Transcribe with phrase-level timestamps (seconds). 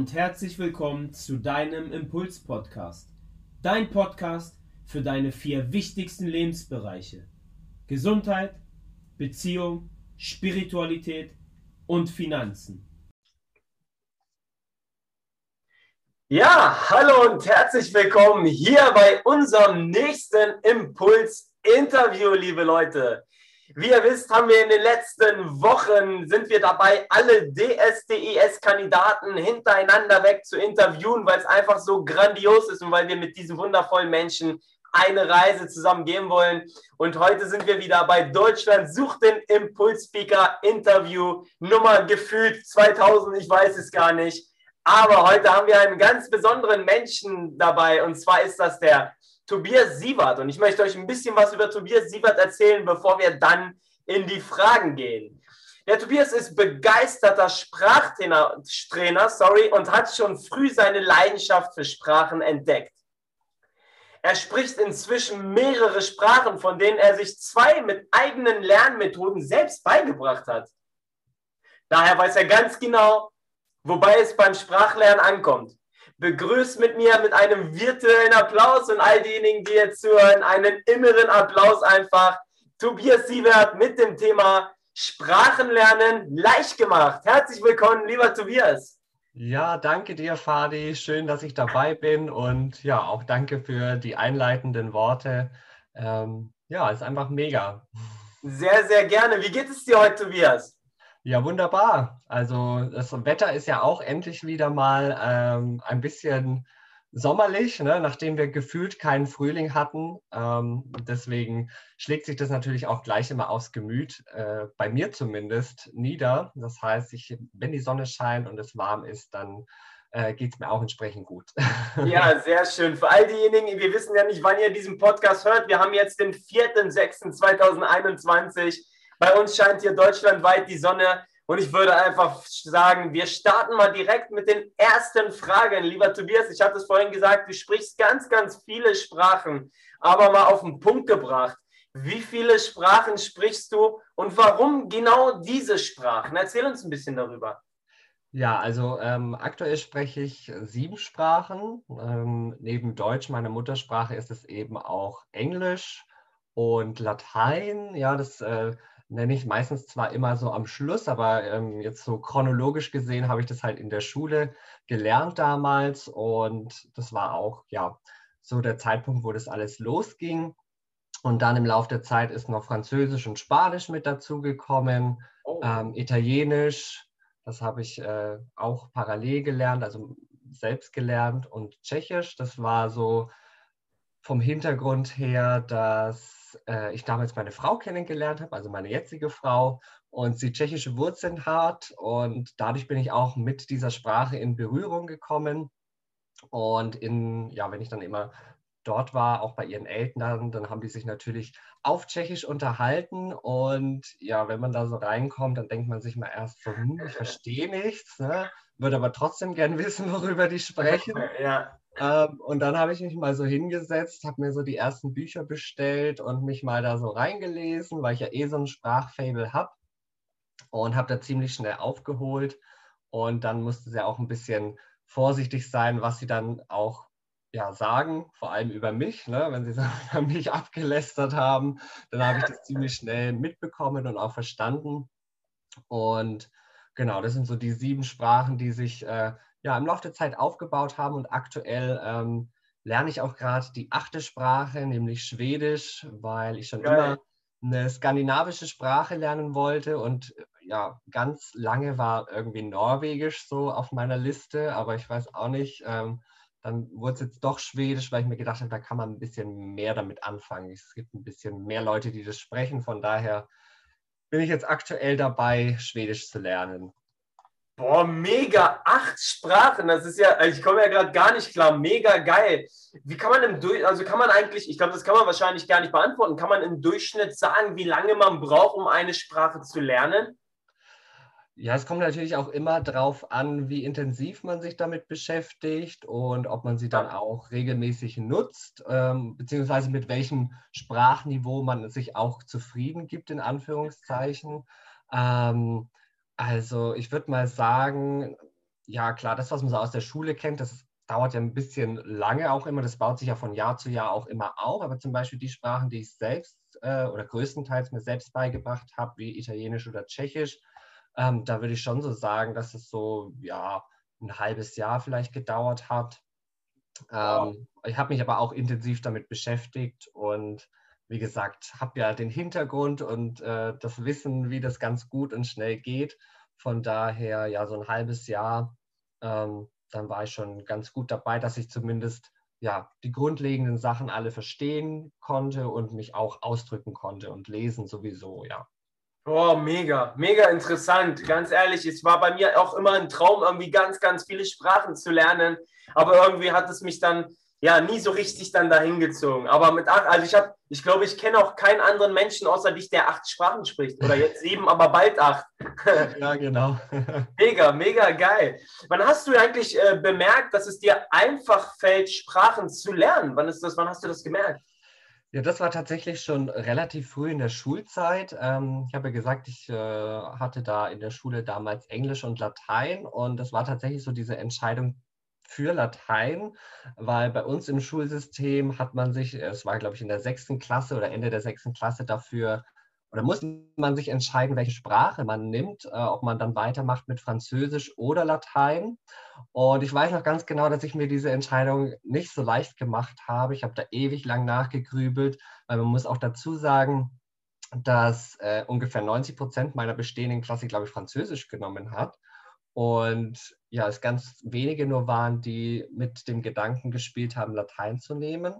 [0.00, 3.10] und herzlich willkommen zu deinem Impuls-Podcast.
[3.60, 4.56] Dein Podcast
[4.86, 7.28] für deine vier wichtigsten Lebensbereiche.
[7.86, 8.54] Gesundheit,
[9.18, 11.34] Beziehung, Spiritualität
[11.86, 12.88] und Finanzen.
[16.30, 23.26] Ja, hallo und herzlich willkommen hier bei unserem nächsten Impuls-Interview, liebe Leute.
[23.76, 30.24] Wie ihr wisst, haben wir in den letzten Wochen sind wir dabei, alle DSDES-Kandidaten hintereinander
[30.24, 34.10] weg zu interviewen, weil es einfach so grandios ist und weil wir mit diesen wundervollen
[34.10, 36.68] Menschen eine Reise zusammen gehen wollen.
[36.96, 43.48] Und heute sind wir wieder bei Deutschland sucht den Impulsspeaker Interview Nummer gefühlt 2000, ich
[43.48, 44.48] weiß es gar nicht.
[44.82, 49.14] Aber heute haben wir einen ganz besonderen Menschen dabei und zwar ist das der
[49.50, 50.38] Tobias Sievert.
[50.38, 54.24] Und ich möchte euch ein bisschen was über Tobias Sievert erzählen, bevor wir dann in
[54.24, 55.42] die Fragen gehen.
[55.88, 62.42] Der Tobias ist begeisterter Sprachtrainer Trainer, sorry, und hat schon früh seine Leidenschaft für Sprachen
[62.42, 62.94] entdeckt.
[64.22, 70.46] Er spricht inzwischen mehrere Sprachen, von denen er sich zwei mit eigenen Lernmethoden selbst beigebracht
[70.46, 70.68] hat.
[71.88, 73.32] Daher weiß er ganz genau,
[73.82, 75.79] wobei es beim Sprachlernen ankommt
[76.20, 81.30] begrüßt mit mir mit einem virtuellen Applaus und all diejenigen, die jetzt zuhören, einen inneren
[81.30, 82.38] Applaus einfach.
[82.78, 87.22] Tobias Sievert mit dem Thema Sprachenlernen leicht gemacht.
[87.24, 88.98] Herzlich willkommen, lieber Tobias.
[89.32, 90.94] Ja, danke dir, Fadi.
[90.94, 95.50] Schön, dass ich dabei bin und ja, auch danke für die einleitenden Worte.
[95.94, 97.86] Ähm, ja, ist einfach mega.
[98.42, 99.42] Sehr, sehr gerne.
[99.42, 100.79] Wie geht es dir heute, Tobias?
[101.22, 102.22] Ja, wunderbar.
[102.26, 106.66] Also das Wetter ist ja auch endlich wieder mal ähm, ein bisschen
[107.12, 108.00] sommerlich, ne?
[108.00, 110.18] nachdem wir gefühlt keinen Frühling hatten.
[110.32, 115.90] Ähm, deswegen schlägt sich das natürlich auch gleich immer aufs Gemüt, äh, bei mir zumindest,
[115.92, 116.52] nieder.
[116.54, 119.66] Das heißt, ich, wenn die Sonne scheint und es warm ist, dann
[120.12, 121.50] äh, geht es mir auch entsprechend gut.
[122.04, 122.96] Ja, sehr schön.
[122.96, 125.68] Für all diejenigen, wir wissen ja nicht, wann ihr diesen Podcast hört.
[125.68, 128.89] Wir haben jetzt den 4.6.2021.
[129.20, 131.24] Bei uns scheint hier deutschlandweit die Sonne.
[131.44, 135.84] Und ich würde einfach sagen, wir starten mal direkt mit den ersten Fragen.
[135.84, 140.44] Lieber Tobias, ich hatte es vorhin gesagt, du sprichst ganz, ganz viele Sprachen, aber mal
[140.44, 141.58] auf den Punkt gebracht.
[141.92, 146.36] Wie viele Sprachen sprichst du und warum genau diese Sprachen?
[146.36, 147.60] Erzähl uns ein bisschen darüber.
[148.32, 151.84] Ja, also ähm, aktuell spreche ich sieben Sprachen.
[151.90, 156.06] Ähm, neben Deutsch, meiner Muttersprache, ist es eben auch Englisch
[156.54, 157.96] und Latein.
[157.96, 158.76] Ja, das äh,
[159.10, 163.40] nenne ich meistens zwar immer so am Schluss, aber ähm, jetzt so chronologisch gesehen habe
[163.40, 164.54] ich das halt in der Schule
[164.86, 167.98] gelernt damals und das war auch ja
[168.40, 170.54] so der Zeitpunkt, wo das alles losging.
[171.22, 175.60] Und dann im Laufe der Zeit ist noch Französisch und Spanisch mit dazugekommen, oh.
[175.62, 177.06] ähm, Italienisch,
[177.44, 180.16] das habe ich äh, auch parallel gelernt, also
[180.50, 183.28] selbst gelernt und Tschechisch, das war so
[184.20, 189.80] vom Hintergrund her, dass äh, ich damals meine Frau kennengelernt habe, also meine jetzige Frau,
[190.10, 191.92] und sie tschechische Wurzeln hat.
[191.96, 195.70] Und dadurch bin ich auch mit dieser Sprache in Berührung gekommen.
[196.50, 198.32] Und in, ja, wenn ich dann immer
[198.82, 203.32] dort war, auch bei ihren Eltern, dann haben die sich natürlich auf Tschechisch unterhalten.
[203.32, 207.00] Und ja, wenn man da so reinkommt, dann denkt man sich mal erst so, hm,
[207.06, 208.50] ich verstehe nichts, ne?
[208.78, 211.14] würde aber trotzdem gern wissen, worüber die sprechen.
[211.38, 211.79] Ja.
[211.98, 215.44] Ähm, und dann habe ich mich mal so hingesetzt, habe mir so die ersten Bücher
[215.44, 219.70] bestellt und mich mal da so reingelesen, weil ich ja eh so ein Sprachfable habe
[220.70, 222.58] und habe da ziemlich schnell aufgeholt.
[223.10, 227.08] Und dann musste sie auch ein bisschen vorsichtig sein, was sie dann auch
[227.52, 229.26] ja, sagen, vor allem über mich.
[229.26, 229.48] Ne?
[229.50, 231.80] Wenn sie so über mich abgelästert haben,
[232.10, 235.08] dann habe ich das ziemlich schnell mitbekommen und auch verstanden.
[235.88, 236.50] Und
[236.94, 240.38] genau, das sind so die sieben Sprachen, die sich äh, ja, im Laufe der Zeit
[240.38, 242.50] aufgebaut haben und aktuell ähm,
[242.84, 246.84] lerne ich auch gerade die achte Sprache, nämlich Schwedisch, weil ich schon Geil.
[246.84, 247.18] immer
[247.62, 254.16] eine skandinavische Sprache lernen wollte und ja, ganz lange war irgendwie Norwegisch so auf meiner
[254.16, 256.22] Liste, aber ich weiß auch nicht, ähm,
[256.62, 259.18] dann wurde es jetzt doch Schwedisch, weil ich mir gedacht habe, da kann man ein
[259.18, 260.70] bisschen mehr damit anfangen.
[260.70, 263.48] Es gibt ein bisschen mehr Leute, die das sprechen, von daher
[264.30, 266.92] bin ich jetzt aktuell dabei, Schwedisch zu lernen.
[267.80, 272.18] Boah, mega, acht Sprachen, das ist ja, ich komme ja gerade gar nicht klar, mega
[272.18, 272.66] geil.
[273.04, 275.66] Wie kann man im Durchschnitt, also kann man eigentlich, ich glaube, das kann man wahrscheinlich
[275.66, 279.62] gar nicht beantworten, kann man im Durchschnitt sagen, wie lange man braucht, um eine Sprache
[279.62, 280.38] zu lernen?
[281.54, 286.46] Ja, es kommt natürlich auch immer darauf an, wie intensiv man sich damit beschäftigt und
[286.46, 292.42] ob man sie dann auch regelmäßig nutzt, ähm, beziehungsweise mit welchem Sprachniveau man sich auch
[292.42, 294.66] zufrieden gibt, in Anführungszeichen.
[295.10, 295.88] Ähm,
[296.40, 298.34] also ich würde mal sagen,
[298.86, 301.96] ja klar, das, was man so aus der Schule kennt, das dauert ja ein bisschen
[301.96, 302.80] lange auch immer.
[302.80, 304.80] Das baut sich ja von Jahr zu Jahr auch immer auf.
[304.80, 309.12] Aber zum Beispiel die Sprachen, die ich selbst äh, oder größtenteils mir selbst beigebracht habe,
[309.18, 310.58] wie Italienisch oder Tschechisch,
[311.14, 313.84] ähm, da würde ich schon so sagen, dass es so ja
[314.22, 316.22] ein halbes Jahr vielleicht gedauert hat.
[317.10, 320.70] Ähm, ich habe mich aber auch intensiv damit beschäftigt und
[321.10, 325.44] wie gesagt, habe ja den Hintergrund und äh, das Wissen, wie das ganz gut und
[325.44, 326.16] schnell geht.
[326.56, 328.76] Von daher ja so ein halbes Jahr,
[329.20, 332.30] ähm, dann war ich schon ganz gut dabei, dass ich zumindest
[332.60, 338.44] ja die grundlegenden Sachen alle verstehen konnte und mich auch ausdrücken konnte und lesen sowieso,
[338.44, 338.68] ja.
[339.26, 341.26] Oh, mega, mega interessant.
[341.26, 344.94] Ganz ehrlich, es war bei mir auch immer ein Traum, irgendwie ganz, ganz viele Sprachen
[344.94, 345.56] zu lernen.
[345.92, 347.26] Aber irgendwie hat es mich dann
[347.60, 349.46] ja nie so richtig dann dahin gezogen.
[349.46, 352.72] Aber mit acht, also ich habe, ich glaube, ich kenne auch keinen anderen Menschen außer
[352.72, 354.02] dich, der acht Sprachen spricht.
[354.02, 355.44] Oder jetzt sieben, aber bald acht.
[356.18, 356.78] ja, genau.
[357.38, 358.58] mega, mega geil.
[358.88, 363.36] Wann hast du eigentlich äh, bemerkt, dass es dir einfach fällt, Sprachen zu lernen?
[363.36, 364.62] Wann ist das, wann hast du das gemerkt?
[365.32, 368.36] Ja, das war tatsächlich schon relativ früh in der Schulzeit.
[368.40, 372.40] Ähm, ich habe ja gesagt, ich äh, hatte da in der Schule damals Englisch und
[372.40, 375.00] Latein und das war tatsächlich so diese Entscheidung
[375.50, 376.52] für Latein,
[376.96, 380.58] weil bei uns im Schulsystem hat man sich, es war glaube ich in der sechsten
[380.60, 382.64] Klasse oder Ende der sechsten Klasse dafür
[383.12, 383.44] oder muss
[383.76, 388.24] man sich entscheiden, welche Sprache man nimmt, äh, ob man dann weitermacht mit Französisch oder
[388.24, 388.98] Latein.
[389.52, 393.18] Und ich weiß noch ganz genau, dass ich mir diese Entscheidung nicht so leicht gemacht
[393.26, 393.54] habe.
[393.54, 397.20] Ich habe da ewig lang nachgegrübelt, weil man muss auch dazu sagen,
[397.76, 402.16] dass äh, ungefähr 90 Prozent meiner bestehenden Klasse, glaube ich, Französisch genommen hat.
[402.72, 408.14] Und ja, es ganz wenige nur waren, die mit dem Gedanken gespielt haben, Latein zu
[408.14, 408.54] nehmen.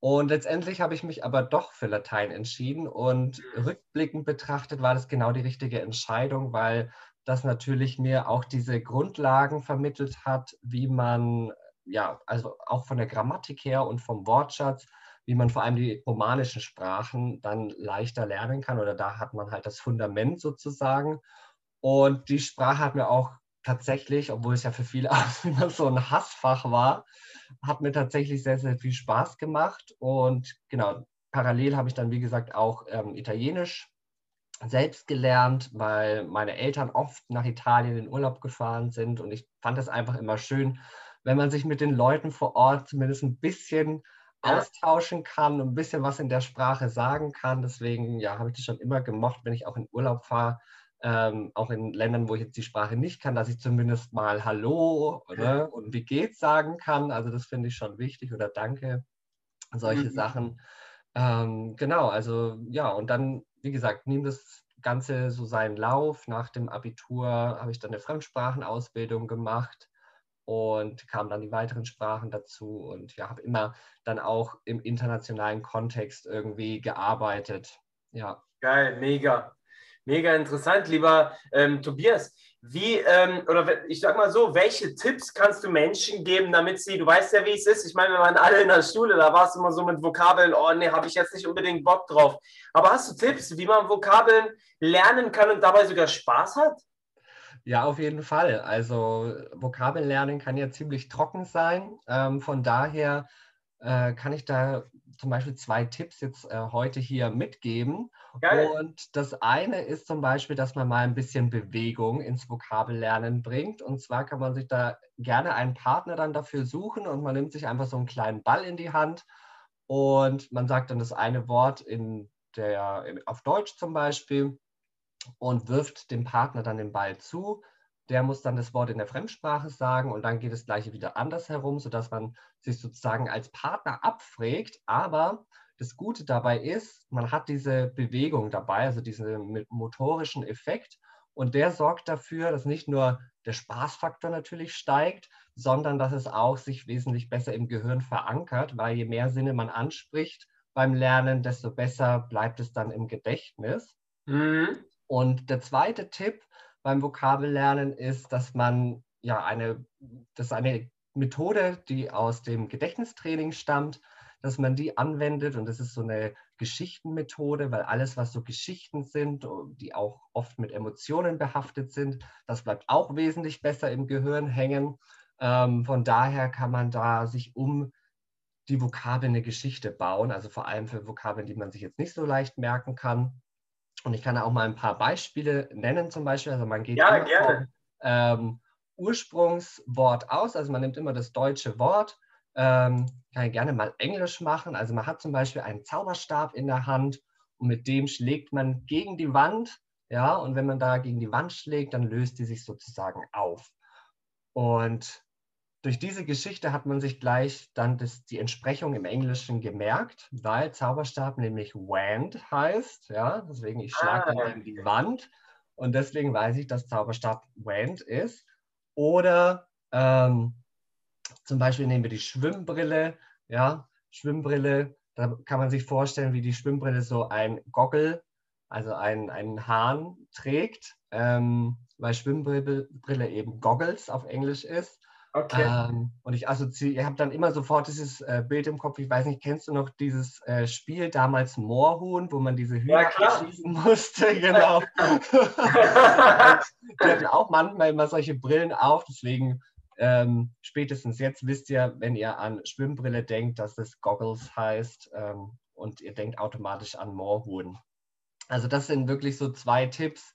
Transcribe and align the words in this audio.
Und 0.00 0.28
letztendlich 0.28 0.82
habe 0.82 0.94
ich 0.94 1.02
mich 1.02 1.24
aber 1.24 1.42
doch 1.42 1.72
für 1.72 1.86
Latein 1.86 2.30
entschieden 2.30 2.86
und 2.86 3.40
rückblickend 3.56 4.26
betrachtet 4.26 4.82
war 4.82 4.92
das 4.92 5.08
genau 5.08 5.32
die 5.32 5.40
richtige 5.40 5.80
Entscheidung, 5.80 6.52
weil 6.52 6.92
das 7.24 7.42
natürlich 7.42 7.98
mir 7.98 8.28
auch 8.28 8.44
diese 8.44 8.82
Grundlagen 8.82 9.62
vermittelt 9.62 10.26
hat, 10.26 10.54
wie 10.60 10.88
man, 10.88 11.52
ja, 11.86 12.20
also 12.26 12.56
auch 12.66 12.86
von 12.86 12.98
der 12.98 13.06
Grammatik 13.06 13.64
her 13.64 13.86
und 13.86 14.00
vom 14.00 14.26
Wortschatz, 14.26 14.86
wie 15.24 15.34
man 15.34 15.48
vor 15.48 15.62
allem 15.62 15.76
die 15.76 16.02
romanischen 16.06 16.60
Sprachen 16.60 17.40
dann 17.40 17.70
leichter 17.70 18.26
lernen 18.26 18.60
kann 18.60 18.78
oder 18.78 18.94
da 18.94 19.18
hat 19.18 19.32
man 19.32 19.50
halt 19.50 19.64
das 19.64 19.80
Fundament 19.80 20.38
sozusagen. 20.38 21.20
Und 21.84 22.30
die 22.30 22.38
Sprache 22.38 22.78
hat 22.78 22.94
mir 22.94 23.10
auch 23.10 23.32
tatsächlich, 23.62 24.32
obwohl 24.32 24.54
es 24.54 24.62
ja 24.62 24.72
für 24.72 24.84
viele 24.84 25.10
auch 25.12 25.44
immer 25.44 25.68
so 25.68 25.86
ein 25.86 26.10
Hassfach 26.10 26.64
war, 26.70 27.04
hat 27.62 27.82
mir 27.82 27.92
tatsächlich 27.92 28.42
sehr, 28.42 28.56
sehr 28.56 28.78
viel 28.78 28.92
Spaß 28.92 29.36
gemacht. 29.36 29.94
Und 29.98 30.56
genau, 30.70 31.06
parallel 31.30 31.76
habe 31.76 31.88
ich 31.88 31.94
dann, 31.94 32.10
wie 32.10 32.20
gesagt, 32.20 32.54
auch 32.54 32.86
ähm, 32.88 33.14
Italienisch 33.14 33.90
selbst 34.64 35.06
gelernt, 35.06 35.68
weil 35.74 36.24
meine 36.24 36.56
Eltern 36.56 36.88
oft 36.88 37.22
nach 37.28 37.44
Italien 37.44 37.98
in 37.98 38.08
Urlaub 38.08 38.40
gefahren 38.40 38.90
sind. 38.90 39.20
Und 39.20 39.30
ich 39.30 39.46
fand 39.60 39.76
es 39.76 39.90
einfach 39.90 40.16
immer 40.16 40.38
schön, 40.38 40.80
wenn 41.22 41.36
man 41.36 41.50
sich 41.50 41.66
mit 41.66 41.82
den 41.82 41.94
Leuten 41.94 42.30
vor 42.30 42.56
Ort 42.56 42.88
zumindest 42.88 43.24
ein 43.24 43.36
bisschen 43.36 44.02
austauschen 44.40 45.22
kann 45.22 45.60
und 45.60 45.68
ein 45.68 45.74
bisschen 45.74 46.02
was 46.02 46.18
in 46.18 46.30
der 46.30 46.40
Sprache 46.40 46.88
sagen 46.88 47.32
kann. 47.32 47.60
Deswegen 47.60 48.20
ja, 48.20 48.38
habe 48.38 48.48
ich 48.48 48.56
das 48.56 48.64
schon 48.64 48.78
immer 48.78 49.02
gemocht, 49.02 49.40
wenn 49.42 49.52
ich 49.52 49.66
auch 49.66 49.76
in 49.76 49.86
Urlaub 49.92 50.24
fahre, 50.24 50.60
ähm, 51.04 51.52
auch 51.54 51.70
in 51.70 51.92
Ländern, 51.92 52.30
wo 52.30 52.34
ich 52.34 52.40
jetzt 52.40 52.56
die 52.56 52.62
Sprache 52.62 52.96
nicht 52.96 53.20
kann, 53.20 53.34
dass 53.34 53.50
ich 53.50 53.60
zumindest 53.60 54.14
mal 54.14 54.46
Hallo 54.46 55.22
oder, 55.28 55.72
und 55.72 55.92
wie 55.92 56.02
geht's 56.02 56.38
sagen 56.38 56.78
kann. 56.78 57.10
Also 57.10 57.28
das 57.30 57.44
finde 57.44 57.68
ich 57.68 57.76
schon 57.76 57.98
wichtig 57.98 58.32
oder 58.32 58.48
Danke, 58.48 59.04
solche 59.70 60.04
mhm. 60.04 60.14
Sachen. 60.14 60.60
Ähm, 61.14 61.76
genau, 61.76 62.08
also 62.08 62.58
ja, 62.70 62.88
und 62.88 63.10
dann, 63.10 63.42
wie 63.60 63.70
gesagt, 63.70 64.06
nimm 64.06 64.24
das 64.24 64.64
Ganze 64.80 65.30
so 65.30 65.44
seinen 65.44 65.76
Lauf. 65.76 66.26
Nach 66.26 66.48
dem 66.48 66.70
Abitur 66.70 67.28
habe 67.28 67.70
ich 67.70 67.78
dann 67.78 67.90
eine 67.90 68.00
Fremdsprachenausbildung 68.00 69.28
gemacht 69.28 69.90
und 70.46 71.06
kamen 71.06 71.28
dann 71.28 71.42
die 71.42 71.52
weiteren 71.52 71.84
Sprachen 71.84 72.30
dazu 72.30 72.78
und 72.78 73.14
ja, 73.16 73.28
habe 73.28 73.42
immer 73.42 73.74
dann 74.04 74.18
auch 74.18 74.56
im 74.64 74.80
internationalen 74.80 75.60
Kontext 75.60 76.24
irgendwie 76.24 76.80
gearbeitet. 76.80 77.78
Ja. 78.12 78.42
Geil, 78.60 78.98
mega. 79.00 79.54
Mega 80.06 80.34
interessant, 80.34 80.88
lieber 80.88 81.32
ähm, 81.52 81.80
Tobias. 81.80 82.34
Wie, 82.60 82.96
ähm, 82.96 83.42
oder 83.48 83.88
ich 83.88 84.00
sag 84.00 84.16
mal 84.16 84.30
so, 84.30 84.54
welche 84.54 84.94
Tipps 84.94 85.32
kannst 85.32 85.64
du 85.64 85.70
Menschen 85.70 86.24
geben, 86.24 86.50
damit 86.52 86.80
sie, 86.80 86.96
du 86.96 87.06
weißt 87.06 87.34
ja, 87.34 87.44
wie 87.44 87.52
es 87.52 87.66
ist. 87.66 87.86
Ich 87.86 87.94
meine, 87.94 88.14
wir 88.14 88.20
waren 88.20 88.36
alle 88.36 88.62
in 88.62 88.68
der 88.68 88.82
Schule, 88.82 89.16
da 89.16 89.32
war 89.32 89.46
es 89.48 89.56
immer 89.56 89.72
so 89.72 89.84
mit 89.84 90.02
Vokabeln, 90.02 90.54
oh 90.54 90.72
nee, 90.72 90.88
habe 90.88 91.06
ich 91.06 91.14
jetzt 91.14 91.34
nicht 91.34 91.46
unbedingt 91.46 91.84
Bock 91.84 92.06
drauf. 92.06 92.36
Aber 92.72 92.90
hast 92.90 93.10
du 93.10 93.26
Tipps, 93.26 93.56
wie 93.56 93.66
man 93.66 93.88
Vokabeln 93.88 94.48
lernen 94.80 95.30
kann 95.32 95.50
und 95.50 95.62
dabei 95.62 95.86
sogar 95.86 96.06
Spaß 96.06 96.56
hat? 96.56 96.80
Ja, 97.64 97.84
auf 97.84 97.98
jeden 97.98 98.22
Fall. 98.22 98.60
Also 98.60 99.34
Vokabeln 99.52 100.06
lernen 100.06 100.38
kann 100.38 100.58
ja 100.58 100.70
ziemlich 100.70 101.08
trocken 101.08 101.46
sein. 101.46 101.98
Ähm, 102.08 102.40
von 102.40 102.62
daher 102.62 103.26
kann 104.14 104.32
ich 104.32 104.44
da 104.44 104.84
zum 105.18 105.30
Beispiel 105.30 105.54
zwei 105.54 105.84
Tipps 105.84 106.20
jetzt 106.20 106.50
äh, 106.50 106.68
heute 106.72 107.00
hier 107.00 107.30
mitgeben. 107.30 108.10
Geil. 108.40 108.68
Und 108.68 109.16
das 109.16 109.40
eine 109.42 109.82
ist 109.82 110.06
zum 110.06 110.20
Beispiel, 110.20 110.56
dass 110.56 110.74
man 110.74 110.88
mal 110.88 111.04
ein 111.04 111.14
bisschen 111.14 111.50
Bewegung 111.50 112.20
ins 112.20 112.48
Vokabellernen 112.48 113.42
bringt. 113.42 113.82
Und 113.82 114.00
zwar 114.00 114.26
kann 114.26 114.40
man 114.40 114.54
sich 114.54 114.66
da 114.66 114.98
gerne 115.18 115.54
einen 115.54 115.74
Partner 115.74 116.16
dann 116.16 116.32
dafür 116.32 116.64
suchen 116.64 117.06
und 117.06 117.22
man 117.22 117.34
nimmt 117.34 117.52
sich 117.52 117.66
einfach 117.66 117.86
so 117.86 117.96
einen 117.96 118.06
kleinen 118.06 118.42
Ball 118.42 118.64
in 118.64 118.76
die 118.76 118.92
Hand 118.92 119.24
und 119.86 120.50
man 120.52 120.66
sagt 120.66 120.90
dann 120.90 120.98
das 120.98 121.12
eine 121.12 121.48
Wort 121.48 121.80
in 121.80 122.30
der, 122.56 123.04
auf 123.26 123.42
Deutsch 123.42 123.76
zum 123.76 123.92
Beispiel 123.92 124.58
und 125.38 125.68
wirft 125.68 126.10
dem 126.10 126.24
Partner 126.24 126.62
dann 126.62 126.78
den 126.78 126.92
Ball 126.92 127.16
zu 127.18 127.62
der 128.08 128.22
muss 128.22 128.42
dann 128.42 128.56
das 128.56 128.74
Wort 128.74 128.90
in 128.90 128.98
der 128.98 129.06
Fremdsprache 129.06 129.70
sagen 129.70 130.12
und 130.12 130.22
dann 130.22 130.38
geht 130.38 130.52
das 130.52 130.66
gleiche 130.66 130.92
wieder 130.92 131.16
andersherum, 131.16 131.78
sodass 131.78 132.10
man 132.10 132.36
sich 132.60 132.80
sozusagen 132.80 133.28
als 133.28 133.50
Partner 133.50 134.04
abfragt. 134.04 134.78
Aber 134.86 135.46
das 135.78 135.96
Gute 135.96 136.24
dabei 136.24 136.58
ist, 136.58 137.10
man 137.10 137.30
hat 137.30 137.48
diese 137.48 137.88
Bewegung 137.88 138.50
dabei, 138.50 138.80
also 138.80 139.00
diesen 139.00 139.66
motorischen 139.68 140.44
Effekt. 140.44 140.98
Und 141.34 141.54
der 141.54 141.72
sorgt 141.72 142.08
dafür, 142.08 142.52
dass 142.52 142.64
nicht 142.64 142.88
nur 142.88 143.20
der 143.44 143.52
Spaßfaktor 143.52 144.30
natürlich 144.30 144.74
steigt, 144.74 145.28
sondern 145.56 145.98
dass 145.98 146.12
es 146.12 146.26
auch 146.26 146.58
sich 146.58 146.86
wesentlich 146.86 147.28
besser 147.28 147.54
im 147.54 147.66
Gehirn 147.66 148.00
verankert, 148.00 148.76
weil 148.76 148.96
je 148.96 149.04
mehr 149.04 149.30
Sinne 149.30 149.52
man 149.52 149.68
anspricht 149.68 150.46
beim 150.74 150.94
Lernen, 150.94 151.42
desto 151.42 151.70
besser 151.70 152.20
bleibt 152.20 152.60
es 152.60 152.72
dann 152.72 152.90
im 152.90 153.08
Gedächtnis. 153.08 153.96
Mhm. 154.26 154.84
Und 155.06 155.50
der 155.50 155.60
zweite 155.60 156.10
Tipp, 156.10 156.42
beim 156.84 157.02
Vokabellernen 157.02 157.92
ist, 157.92 158.32
dass 158.32 158.54
man 158.54 159.02
ja 159.22 159.42
eine, 159.42 159.84
das 160.34 160.52
eine 160.52 160.90
Methode, 161.14 161.82
die 161.88 162.10
aus 162.10 162.42
dem 162.42 162.68
Gedächtnistraining 162.68 163.52
stammt, 163.52 164.00
dass 164.42 164.58
man 164.58 164.76
die 164.76 164.98
anwendet 164.98 165.56
und 165.56 165.64
das 165.64 165.80
ist 165.80 165.94
so 165.94 166.02
eine 166.02 166.34
Geschichtenmethode, 166.58 167.72
weil 167.72 167.82
alles, 167.82 168.18
was 168.18 168.32
so 168.32 168.42
Geschichten 168.42 169.02
sind, 169.02 169.46
die 169.80 169.94
auch 169.94 170.20
oft 170.34 170.58
mit 170.58 170.70
Emotionen 170.72 171.38
behaftet 171.38 171.90
sind, 171.92 172.22
das 172.46 172.62
bleibt 172.62 172.84
auch 172.88 173.16
wesentlich 173.16 173.62
besser 173.62 173.90
im 173.90 174.06
Gehirn 174.06 174.46
hängen. 174.46 174.98
Ähm, 175.40 175.86
von 175.86 176.04
daher 176.04 176.50
kann 176.50 176.70
man 176.70 176.90
da 176.90 177.26
sich 177.26 177.56
um 177.56 177.92
die 178.68 178.80
Vokabeln 178.80 179.32
eine 179.32 179.42
Geschichte 179.42 179.90
bauen, 179.90 180.30
also 180.30 180.50
vor 180.50 180.68
allem 180.68 180.86
für 180.86 181.06
Vokabeln, 181.06 181.46
die 181.46 181.54
man 181.54 181.72
sich 181.72 181.80
jetzt 181.80 181.98
nicht 181.98 182.12
so 182.12 182.26
leicht 182.26 182.58
merken 182.58 182.94
kann. 182.94 183.40
Und 184.04 184.12
ich 184.14 184.22
kann 184.22 184.36
auch 184.36 184.52
mal 184.52 184.66
ein 184.66 184.76
paar 184.76 184.98
Beispiele 184.98 185.68
nennen, 185.72 186.10
zum 186.10 186.24
Beispiel. 186.24 186.52
Also 186.52 186.66
man 186.66 186.82
geht 186.82 186.98
ja, 186.98 187.18
gerne. 187.18 187.68
Ähm, 188.02 188.60
Ursprungswort 188.96 190.30
aus. 190.30 190.56
Also 190.56 190.70
man 190.70 190.82
nimmt 190.82 190.96
immer 190.98 191.14
das 191.14 191.32
deutsche 191.32 191.78
Wort. 191.78 192.18
Ähm, 192.54 193.06
kann 193.34 193.46
ich 193.46 193.52
gerne 193.52 193.72
mal 193.72 193.94
Englisch 193.98 194.40
machen. 194.40 194.76
Also 194.76 194.94
man 194.94 195.06
hat 195.06 195.22
zum 195.22 195.32
Beispiel 195.32 195.62
einen 195.62 195.84
Zauberstab 195.84 196.54
in 196.54 196.66
der 196.66 196.86
Hand 196.86 197.20
und 197.56 197.68
mit 197.68 197.88
dem 197.88 198.06
schlägt 198.06 198.52
man 198.52 198.84
gegen 198.86 199.16
die 199.16 199.32
Wand. 199.32 199.80
Ja, 200.10 200.36
und 200.36 200.54
wenn 200.54 200.66
man 200.66 200.78
da 200.78 200.98
gegen 200.98 201.18
die 201.18 201.32
Wand 201.32 201.52
schlägt, 201.52 201.94
dann 201.94 202.04
löst 202.04 202.38
die 202.38 202.44
sich 202.44 202.64
sozusagen 202.64 203.22
auf. 203.32 203.72
Und 204.52 205.23
durch 205.84 205.98
diese 205.98 206.24
Geschichte 206.24 206.72
hat 206.72 206.86
man 206.86 207.02
sich 207.02 207.20
gleich 207.20 207.70
dann 207.74 207.98
das, 207.98 208.24
die 208.24 208.38
Entsprechung 208.38 208.94
im 208.94 209.04
Englischen 209.04 209.60
gemerkt, 209.60 210.30
weil 210.32 210.72
Zauberstab 210.72 211.36
nämlich 211.36 211.74
Wand 211.74 212.50
heißt. 212.50 213.10
Ja, 213.10 213.42
deswegen 213.42 213.80
ich 213.80 213.94
schlage 213.94 214.30
ah. 214.30 214.46
gegen 214.46 214.64
die 214.64 214.82
Wand 214.82 215.30
und 215.74 215.94
deswegen 215.94 216.32
weiß 216.32 216.56
ich, 216.56 216.66
dass 216.66 216.88
Zauberstab 216.88 217.46
Wand 217.56 218.00
ist. 218.00 218.46
Oder 218.94 219.68
ähm, 219.92 220.54
zum 221.44 221.58
Beispiel 221.58 221.86
nehmen 221.86 222.04
wir 222.04 222.10
die 222.10 222.18
Schwimmbrille. 222.18 223.18
Ja, 223.48 223.86
Schwimmbrille, 224.10 224.96
da 225.16 225.36
kann 225.44 225.58
man 225.58 225.68
sich 225.68 225.84
vorstellen, 225.84 226.32
wie 226.32 226.40
die 226.40 226.54
Schwimmbrille 226.54 227.02
so 227.02 227.28
ein 227.28 227.60
Goggle, 227.70 228.24
also 228.70 228.94
ein, 228.94 229.28
einen 229.28 229.66
Hahn 229.66 230.16
trägt, 230.32 230.96
ähm, 231.10 231.76
weil 231.98 232.14
Schwimmbrille 232.14 233.28
eben 233.28 233.60
Goggles 233.60 234.08
auf 234.08 234.24
Englisch 234.24 234.64
ist. 234.64 235.03
Okay. 235.36 235.64
Ähm, 235.64 236.12
und 236.22 236.34
ich 236.34 236.48
assoziiere, 236.48 236.94
ihr 236.94 237.06
habt 237.06 237.18
dann 237.18 237.32
immer 237.32 237.50
sofort 237.50 237.88
dieses 237.88 238.20
äh, 238.20 238.44
Bild 238.46 238.68
im 238.68 238.78
Kopf. 238.78 239.00
Ich 239.00 239.10
weiß 239.10 239.26
nicht, 239.26 239.42
kennst 239.42 239.66
du 239.66 239.72
noch 239.72 239.90
dieses 239.90 240.40
äh, 240.42 240.68
Spiel 240.68 241.10
damals 241.10 241.56
Moorhuhn, 241.56 242.30
wo 242.30 242.38
man 242.38 242.54
diese 242.54 242.76
Hühner 242.76 243.10
ja, 243.18 243.40
schießen 243.40 243.72
musste? 243.72 244.26
Genau. 244.40 244.80
die 245.32 247.04
hatten 247.04 247.26
auch 247.26 247.50
manchmal 247.50 247.90
immer 247.90 248.06
solche 248.06 248.34
Brillen 248.34 248.72
auf. 248.72 249.04
Deswegen 249.08 249.60
ähm, 249.98 250.54
spätestens 250.62 251.18
jetzt 251.18 251.44
wisst 251.44 251.68
ihr, 251.68 251.96
wenn 251.98 252.14
ihr 252.14 252.38
an 252.38 252.60
Schwimmbrille 252.64 253.24
denkt, 253.24 253.58
dass 253.58 253.76
es 253.76 254.00
Goggles 254.00 254.54
heißt 254.54 255.10
ähm, 255.14 255.58
und 255.74 256.00
ihr 256.00 256.14
denkt 256.14 256.38
automatisch 256.38 256.94
an 256.94 257.12
Moorhuhn. 257.12 257.76
Also 258.46 258.68
das 258.68 258.86
sind 258.86 259.08
wirklich 259.08 259.36
so 259.36 259.50
zwei 259.50 259.86
Tipps, 259.86 260.32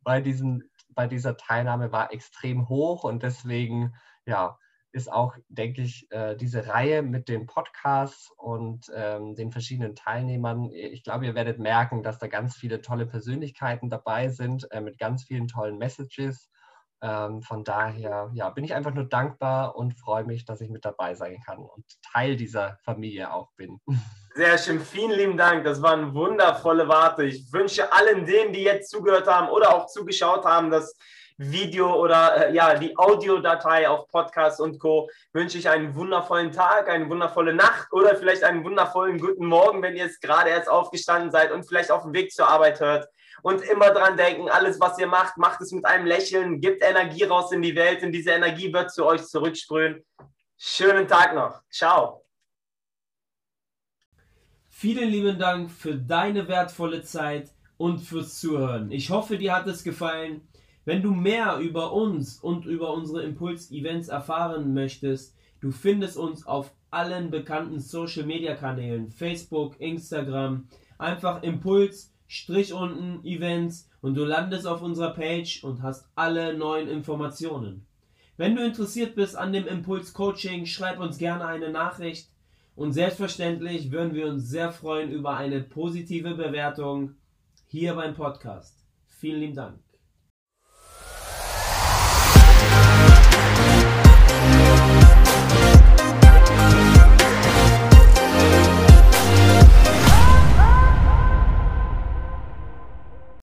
bei, 0.02 0.20
diesen, 0.20 0.70
bei 0.90 1.06
dieser 1.06 1.36
Teilnahme 1.36 1.92
war 1.92 2.12
extrem 2.12 2.68
hoch 2.68 3.04
und 3.04 3.22
deswegen, 3.22 3.94
ja, 4.24 4.58
ist 4.96 5.12
auch, 5.12 5.36
denke 5.48 5.82
ich, 5.82 6.10
äh, 6.10 6.34
diese 6.36 6.66
Reihe 6.68 7.02
mit 7.02 7.28
den 7.28 7.46
Podcasts 7.46 8.32
und 8.38 8.90
ähm, 8.94 9.34
den 9.34 9.52
verschiedenen 9.52 9.94
Teilnehmern. 9.94 10.70
Ich 10.72 11.04
glaube, 11.04 11.26
ihr 11.26 11.34
werdet 11.34 11.58
merken, 11.58 12.02
dass 12.02 12.18
da 12.18 12.28
ganz 12.28 12.56
viele 12.56 12.80
tolle 12.80 13.04
Persönlichkeiten 13.06 13.90
dabei 13.90 14.28
sind 14.28 14.70
äh, 14.72 14.80
mit 14.80 14.98
ganz 14.98 15.24
vielen 15.24 15.48
tollen 15.48 15.76
Messages. 15.76 16.48
Ähm, 17.02 17.42
von 17.42 17.62
daher 17.62 18.30
ja, 18.32 18.48
bin 18.48 18.64
ich 18.64 18.74
einfach 18.74 18.94
nur 18.94 19.04
dankbar 19.04 19.76
und 19.76 19.98
freue 19.98 20.24
mich, 20.24 20.46
dass 20.46 20.62
ich 20.62 20.70
mit 20.70 20.86
dabei 20.86 21.14
sein 21.14 21.42
kann 21.44 21.58
und 21.58 21.84
Teil 22.02 22.36
dieser 22.36 22.78
Familie 22.82 23.34
auch 23.34 23.52
bin. 23.52 23.78
Sehr 24.34 24.56
schön, 24.56 24.80
vielen 24.80 25.12
lieben 25.12 25.36
Dank. 25.36 25.64
Das 25.64 25.82
waren 25.82 26.14
wundervolle 26.14 26.88
Worte. 26.88 27.24
Ich 27.24 27.52
wünsche 27.52 27.92
allen 27.92 28.24
denen, 28.24 28.54
die 28.54 28.62
jetzt 28.62 28.90
zugehört 28.90 29.26
haben 29.26 29.50
oder 29.50 29.74
auch 29.74 29.86
zugeschaut 29.86 30.46
haben, 30.46 30.70
dass 30.70 30.96
Video 31.38 31.94
oder 31.94 32.48
äh, 32.48 32.54
ja, 32.54 32.74
die 32.74 32.96
Audiodatei 32.96 33.88
auf 33.88 34.08
Podcast 34.08 34.60
und 34.60 34.78
Co. 34.78 35.08
wünsche 35.32 35.58
ich 35.58 35.68
einen 35.68 35.94
wundervollen 35.94 36.50
Tag, 36.50 36.88
eine 36.88 37.08
wundervolle 37.08 37.54
Nacht 37.54 37.92
oder 37.92 38.16
vielleicht 38.16 38.42
einen 38.42 38.64
wundervollen 38.64 39.18
guten 39.18 39.46
Morgen, 39.46 39.82
wenn 39.82 39.96
ihr 39.96 40.04
jetzt 40.04 40.22
gerade 40.22 40.50
erst 40.50 40.68
aufgestanden 40.68 41.30
seid 41.30 41.52
und 41.52 41.64
vielleicht 41.64 41.90
auf 41.90 42.02
dem 42.02 42.14
Weg 42.14 42.32
zur 42.32 42.48
Arbeit 42.48 42.80
hört. 42.80 43.08
Und 43.42 43.62
immer 43.62 43.90
dran 43.90 44.16
denken, 44.16 44.48
alles, 44.48 44.80
was 44.80 44.98
ihr 44.98 45.06
macht, 45.06 45.36
macht 45.36 45.60
es 45.60 45.70
mit 45.72 45.84
einem 45.84 46.06
Lächeln, 46.06 46.60
gibt 46.60 46.82
Energie 46.82 47.24
raus 47.24 47.52
in 47.52 47.60
die 47.60 47.76
Welt 47.76 48.02
und 48.02 48.12
diese 48.12 48.30
Energie 48.30 48.72
wird 48.72 48.90
zu 48.90 49.04
euch 49.04 49.24
zurücksprühen. 49.24 50.04
Schönen 50.56 51.06
Tag 51.06 51.34
noch. 51.34 51.60
Ciao. 51.70 52.24
Vielen 54.70 55.10
lieben 55.10 55.38
Dank 55.38 55.70
für 55.70 55.94
deine 55.94 56.48
wertvolle 56.48 57.02
Zeit 57.02 57.50
und 57.76 57.98
fürs 58.00 58.38
Zuhören. 58.38 58.90
Ich 58.90 59.10
hoffe, 59.10 59.36
dir 59.36 59.54
hat 59.54 59.66
es 59.66 59.84
gefallen. 59.84 60.48
Wenn 60.86 61.02
du 61.02 61.10
mehr 61.10 61.58
über 61.58 61.92
uns 61.92 62.38
und 62.38 62.64
über 62.64 62.94
unsere 62.94 63.24
Impuls-Events 63.24 64.06
erfahren 64.06 64.72
möchtest, 64.72 65.34
du 65.60 65.72
findest 65.72 66.16
uns 66.16 66.46
auf 66.46 66.72
allen 66.92 67.32
bekannten 67.32 67.80
Social-Media-Kanälen, 67.80 69.10
Facebook, 69.10 69.80
Instagram, 69.80 70.68
einfach 70.96 71.42
Impuls, 71.42 72.12
Strich 72.28 72.72
unten, 72.72 73.24
Events 73.26 73.90
und 74.00 74.14
du 74.14 74.24
landest 74.24 74.68
auf 74.68 74.80
unserer 74.80 75.10
Page 75.10 75.64
und 75.64 75.82
hast 75.82 76.08
alle 76.14 76.56
neuen 76.56 76.88
Informationen. 76.88 77.84
Wenn 78.36 78.54
du 78.54 78.64
interessiert 78.64 79.16
bist 79.16 79.36
an 79.36 79.52
dem 79.52 79.66
Impuls-Coaching, 79.66 80.66
schreib 80.66 81.00
uns 81.00 81.18
gerne 81.18 81.46
eine 81.46 81.70
Nachricht 81.70 82.30
und 82.76 82.92
selbstverständlich 82.92 83.90
würden 83.90 84.14
wir 84.14 84.28
uns 84.28 84.48
sehr 84.48 84.70
freuen 84.70 85.10
über 85.10 85.36
eine 85.36 85.62
positive 85.62 86.34
Bewertung 86.34 87.16
hier 87.66 87.94
beim 87.94 88.14
Podcast. 88.14 88.86
Vielen 89.08 89.40
lieben 89.40 89.56
Dank. 89.56 89.85